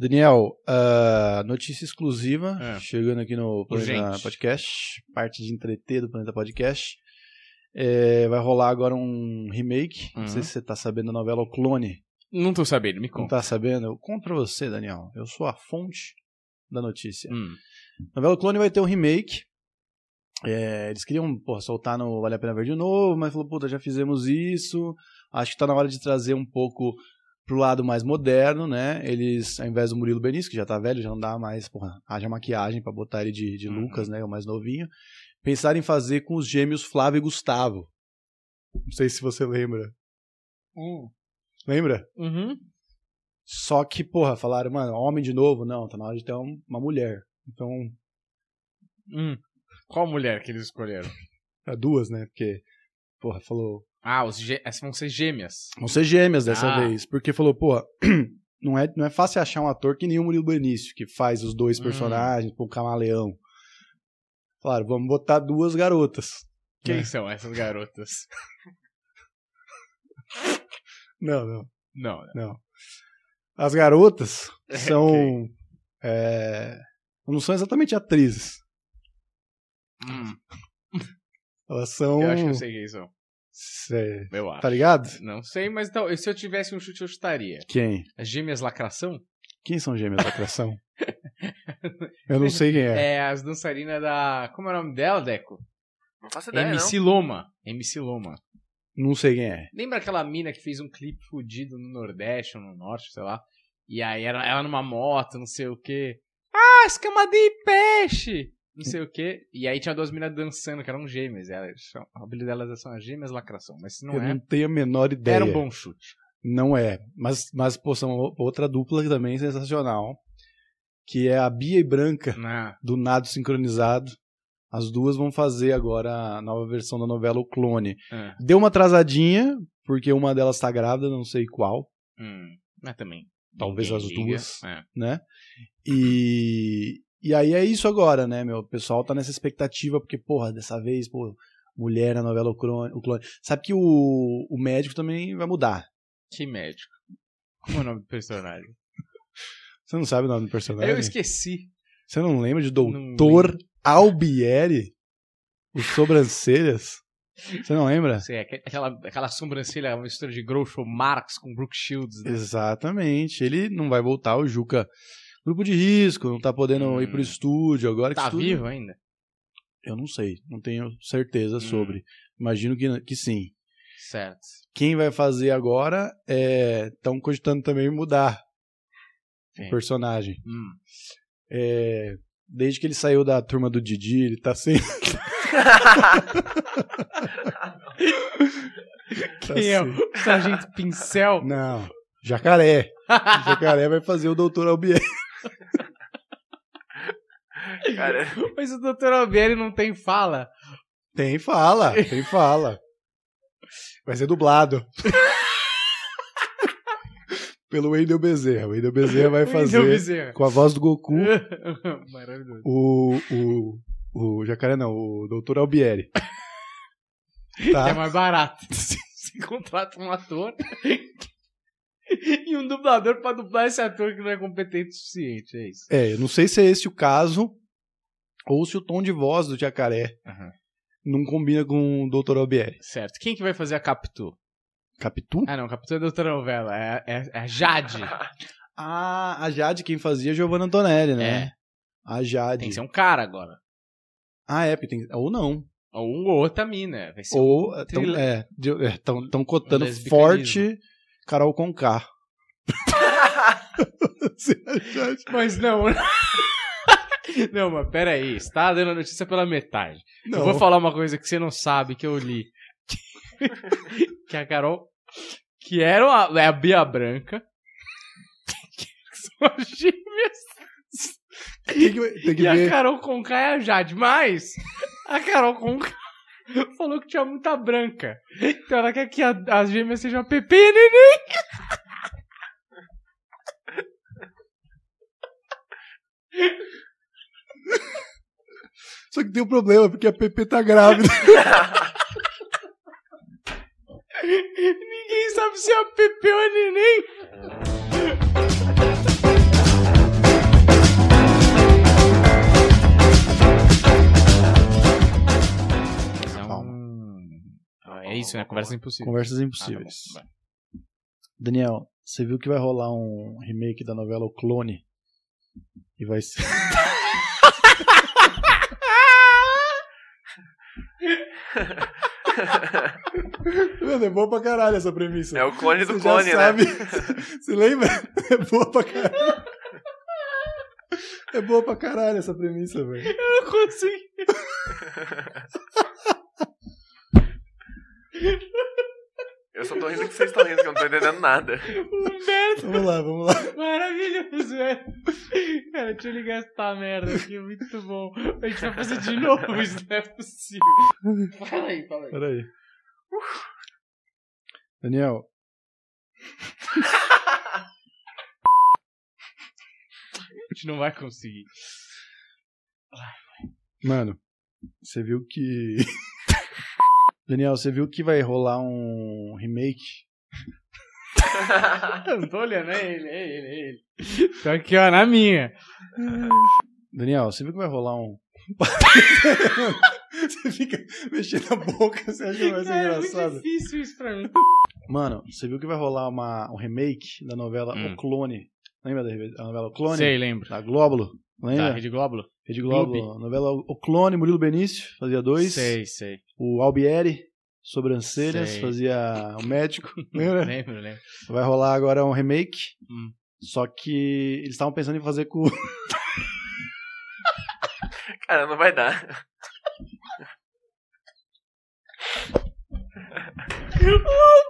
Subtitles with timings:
[0.00, 2.80] Daniel, uh, notícia exclusiva, É.
[2.80, 4.22] chegando aqui no Planeta Urgente.
[4.22, 6.96] Podcast, parte de entreter do Planeta Podcast.
[7.74, 10.10] É, vai rolar agora um remake.
[10.16, 10.28] Não Uhum.
[10.28, 12.02] sei se você tá sabendo da novela O Clone.
[12.32, 13.36] Não tô sabendo, me Não conta.
[13.36, 13.88] tá sabendo?
[13.88, 15.10] Eu conto pra você, Daniel.
[15.14, 16.14] Eu sou a fonte
[16.70, 17.30] da notícia.
[17.30, 17.54] Hum.
[18.16, 19.42] Novela O Clone vai ter um remake.
[20.46, 23.68] É, eles queriam porra, soltar no Vale a Pena Ver de novo, mas falou, puta,
[23.68, 24.94] já fizemos isso.
[25.30, 26.94] Acho que tá na hora de trazer um pouco
[27.50, 29.00] pro lado mais moderno, né?
[29.04, 32.00] Eles, ao invés do Murilo Benício, que já tá velho, já não dá mais, porra,
[32.06, 33.80] haja maquiagem pra botar ele de, de Uhum.
[33.80, 34.22] Lucas, né?
[34.22, 34.86] O mais novinho.
[35.42, 37.88] Pensaram em fazer com os gêmeos Flávio e Gustavo.
[38.72, 39.90] Não sei se você lembra.
[41.66, 42.06] Lembra?
[42.16, 42.56] Uhum.
[43.44, 45.64] Só que, porra, falaram, mano, homem de novo?
[45.64, 47.20] Não, tá na hora de ter um- uma mulher.
[47.48, 47.68] Então,
[49.12, 49.36] Hum.
[49.88, 51.08] Qual mulher que eles escolheram?
[51.80, 52.26] duas, né?
[52.26, 52.62] Porque,
[53.20, 55.68] porra, falou, Ah, os gê- essas vão ser gêmeas.
[55.78, 56.80] Vão ser gêmeas dessa Ah.
[56.80, 57.04] vez.
[57.04, 57.82] Porque falou, pô,
[58.62, 61.44] não é, não é fácil achar um ator que nem o Murilo Benício, que faz
[61.44, 61.82] os dois Hum.
[61.84, 63.36] personagens, pô, o camaleão.
[64.62, 66.46] Claro, vamos botar duas garotas.
[66.82, 67.04] Quem né?
[67.04, 68.26] são essas garotas?
[71.20, 72.32] Não, não, Não, né?
[72.34, 72.60] não.
[73.56, 75.48] As garotas são.
[76.02, 76.78] é,
[77.26, 78.58] não são exatamente atrizes.
[80.08, 80.34] Hum,
[81.68, 82.22] Elas são.
[82.22, 83.10] eu acho que eu sei quem são.
[83.62, 84.62] Cê- Eu acho.
[84.62, 85.06] tá ligado?
[85.20, 87.58] Não sei, mas então, se eu tivesse um chute, eu chutaria.
[87.68, 88.04] Quem?
[88.16, 89.20] As gêmeas lacração?
[89.62, 90.74] Quem são gêmeas da criação?
[92.26, 93.14] eu não sei quem é.
[93.16, 93.20] É.
[93.20, 94.50] as dançarinas da.
[94.56, 95.58] Como é o nome dela, Deco?
[96.22, 97.46] Não faço ideia, MC Loma.
[97.66, 98.34] MC Loma.
[98.96, 99.68] Não sei quem é.
[99.74, 103.42] Lembra aquela mina que fez um clipe fudido no Nordeste ou no Norte, sei lá?
[103.86, 106.18] E aí era ela numa moto, não sei o quê.
[106.54, 108.52] Ah, escama de peixe!
[108.76, 109.42] Não sei o quê.
[109.52, 111.50] E aí tinha duas minas dançando, que eram gêmeas.
[111.50, 113.76] Elas, são- a habilidade delas são as gêmeas lacração.
[113.80, 115.36] Mas se não eu é, não tenho a menor ideia.
[115.36, 116.14] era um bom chute.
[116.42, 116.98] Não é.
[117.16, 120.16] Mas, mas pô, são outra dupla também sensacional.
[121.06, 124.10] Que é a Bia e Branca, Ah, do Nado Sincronizado.
[124.72, 127.96] As duas vão fazer agora a nova versão da novela O Clone.
[128.12, 133.26] ah, Deu uma atrasadinha, porque uma delas tá grávida, não sei qual, hum, mas também.
[133.58, 134.62] Talvez as duas.
[134.62, 134.82] É.
[134.94, 135.20] né?
[135.84, 138.58] E, e aí é isso agora, né, meu?
[138.58, 141.34] O pessoal tá nessa expectativa, porque, porra, dessa vez, pô,
[141.76, 142.92] mulher na novela O Clone.
[142.94, 143.24] O Clone.
[143.42, 145.84] Sabe que o, o médico também vai mudar.
[146.32, 146.92] Que médico.
[147.62, 148.70] Como é o nome do personagem?
[149.86, 150.90] Você não sabe o nome do personagem?
[150.90, 151.68] Eu esqueci.
[152.06, 154.94] Você não lembra de Doutor Albieri?
[155.74, 156.96] Os sobrancelhas?
[157.64, 158.20] Você não lembra?
[158.20, 162.22] Sei, aque- aquela, aquela sobrancelha, uma mistura de Groucho Marx com Brooke Shields.
[162.22, 162.32] né?
[162.32, 163.42] Exatamente.
[163.44, 164.86] Ele não vai voltar, o Juca.
[165.44, 167.00] Grupo de risco, não tá podendo Hum.
[167.02, 168.14] ir pro estúdio agora.
[168.14, 168.94] que Tá estúdio- vivo ainda?
[169.82, 171.60] Eu não sei, não tenho certeza Hum.
[171.60, 172.04] sobre.
[172.38, 173.46] Imagino que, que sim.
[174.10, 174.38] Certo.
[174.74, 176.88] Quem vai fazer agora é.
[176.88, 178.40] Estão cogitando também mudar
[179.56, 179.66] Sim.
[179.66, 180.36] o personagem.
[180.46, 180.70] Hum.
[181.50, 182.14] É,
[182.52, 184.76] Desde que ele saiu da turma do Didi, ele tá sem.
[184.76, 184.80] tá
[189.40, 191.44] Quem é sem- o Sargento Pincel?
[191.44, 191.88] Não,
[192.24, 192.90] Jacaré.
[193.08, 195.00] O Jacaré vai fazer o Doutor Albieri.
[198.00, 198.24] Cara,
[198.56, 199.12] Mas o Dr.
[199.12, 200.48] Albieri não tem fala.
[201.14, 202.78] Tem fala, tem fala.
[204.06, 204.82] Vai ser dublado.
[207.68, 208.66] Pelo Wendel Bezerra.
[208.66, 210.32] O Wendel Bezerra vai fazer Bezerra.
[210.32, 211.12] com a voz do Goku
[212.10, 212.62] Maravilhoso.
[212.64, 213.78] o, o,
[214.40, 216.10] o Jacaré não, o Doutor Albieri.
[217.56, 217.94] Que é Tá?
[217.94, 218.64] mais barato.
[218.70, 218.96] Você
[219.46, 220.52] contrata um ator
[222.46, 225.56] e um dublador pra dublar esse ator que não é competente o suficiente.
[225.56, 225.84] É isso.
[225.90, 227.54] É, eu não sei se é esse o caso
[228.46, 230.50] ou se o tom de voz do Jacaré Aham.
[231.04, 232.78] não combina com o Doutor Albieri.
[232.80, 233.18] Certo.
[233.20, 234.32] Quem que vai fazer a Capitu?
[234.98, 235.44] Capitu?
[235.48, 235.66] Ah, não.
[235.68, 236.76] Capitu é da outra novela.
[236.76, 237.98] É, é, é a Jade.
[238.82, 241.28] Ah, a Jade, quem fazia é Giovanna Antonelli, né?
[241.42, 241.50] É.
[242.06, 242.60] A Jade.
[242.60, 243.58] Tem que ser um cara agora.
[244.48, 245.06] Ah, é, tem...
[245.12, 245.62] ou não.
[245.92, 247.12] Ou um ou outra mina.
[247.12, 250.78] Vai ser Ou um estão é, de- é, tão- tão cotando Um forte
[251.26, 252.08] Carol Conká.
[254.48, 255.30] É.
[255.32, 255.84] Mas não.
[257.52, 258.38] não, mas peraí.
[258.40, 260.00] Você tá dando a notícia pela metade.
[260.26, 260.38] Não.
[260.40, 262.44] Eu vou falar uma coisa que você não sabe, que eu li.
[264.28, 264.88] que a Carol.
[265.60, 267.42] Que era uma, é a Bia Branca.
[268.76, 268.86] que
[269.16, 270.38] são as gêmeas.
[271.66, 272.68] Tem que, tem que E a ver.
[272.70, 273.94] Carol Conká é a Jade.
[273.94, 274.50] Mas
[275.06, 275.94] a Carol Conká
[276.76, 278.18] falou que tinha muita branca.
[278.40, 281.20] Então ela quer que a- as gêmeas sejam a Pepe e a Neném.
[289.30, 291.08] que tem um problema, porque a Pepe tá grávida.
[294.22, 297.04] Ninguém sabe se é a Pepe é ou a neném.
[307.86, 308.44] É, ah, é isso, né?
[308.44, 309.06] Conversas impossíveis.
[309.06, 309.94] Conversas impossíveis.
[310.16, 310.26] Ah, tá
[311.38, 314.84] Daniel, você viu que vai rolar um remake da novela O Clone?
[315.98, 316.42] E vai ser.
[323.82, 325.38] Mano, é boa pra caralho essa premissa.
[325.38, 326.44] É o clone do Você clone, já né?
[326.44, 326.64] sabe.
[327.42, 327.88] Você lembra?
[328.30, 329.42] É boa pra caralho.
[331.32, 333.08] É boa pra caralho essa premissa, velho.
[333.08, 334.10] Eu não consegui.
[339.60, 341.56] Eu só tô rindo que vocês estão rindo, que eu não tô entendendo nada.
[341.56, 343.34] Humberto, Vamos lá, vamos lá.
[343.58, 344.84] maravilhoso, velho.
[345.70, 348.10] Cara, deixa eu ligar essa merda aqui, muito bom.
[348.42, 350.64] A gente vai fazer de novo, isso não é possível.
[351.46, 352.10] Fala aí, fala aí.
[352.10, 352.44] Peraí.
[354.82, 355.30] Daniel.
[360.32, 361.44] A gente não vai conseguir.
[363.84, 364.18] Mano,
[364.82, 365.76] você viu que.
[367.30, 369.84] Daniel, você viu que vai rolar um remake?
[372.08, 373.78] Eu não tô olhando, é ele, é ele, é ele.
[374.42, 375.52] Tô aqui, ó, na minha.
[376.92, 378.18] Daniel, você viu que vai rolar um.
[380.12, 383.34] você fica mexendo a boca, você acha que vai ser Cara, é muito engraçado?
[383.36, 384.28] difícil isso pra mim.
[384.88, 387.92] Mano, você viu que vai rolar uma, um remake da novela Hum.
[387.92, 388.50] O Clone?
[388.84, 389.98] Lembra da, novela O Clone?
[389.98, 390.48] Sei, lembro.
[390.48, 391.12] Da Glóbulo?
[391.40, 391.68] Lembra?
[391.68, 392.24] Da Rede Glóbulo?
[392.44, 393.20] Rede Globo.
[393.20, 395.54] Novela O Clone, Murilo Benício, fazia dois.
[395.54, 396.18] Sei, sei.
[396.42, 397.26] O Albieri,
[397.62, 398.62] sobrancelhas, Sei.
[398.62, 399.92] fazia o médico.
[400.14, 400.42] Lembra?
[400.42, 400.98] Lembro, lembro.
[401.28, 402.60] Vai rolar agora um remake.
[402.90, 403.12] Hum.
[403.42, 405.44] Só que eles estavam pensando em fazer com.
[408.26, 409.26] Cara, não vai dar.
[413.76, 414.48] O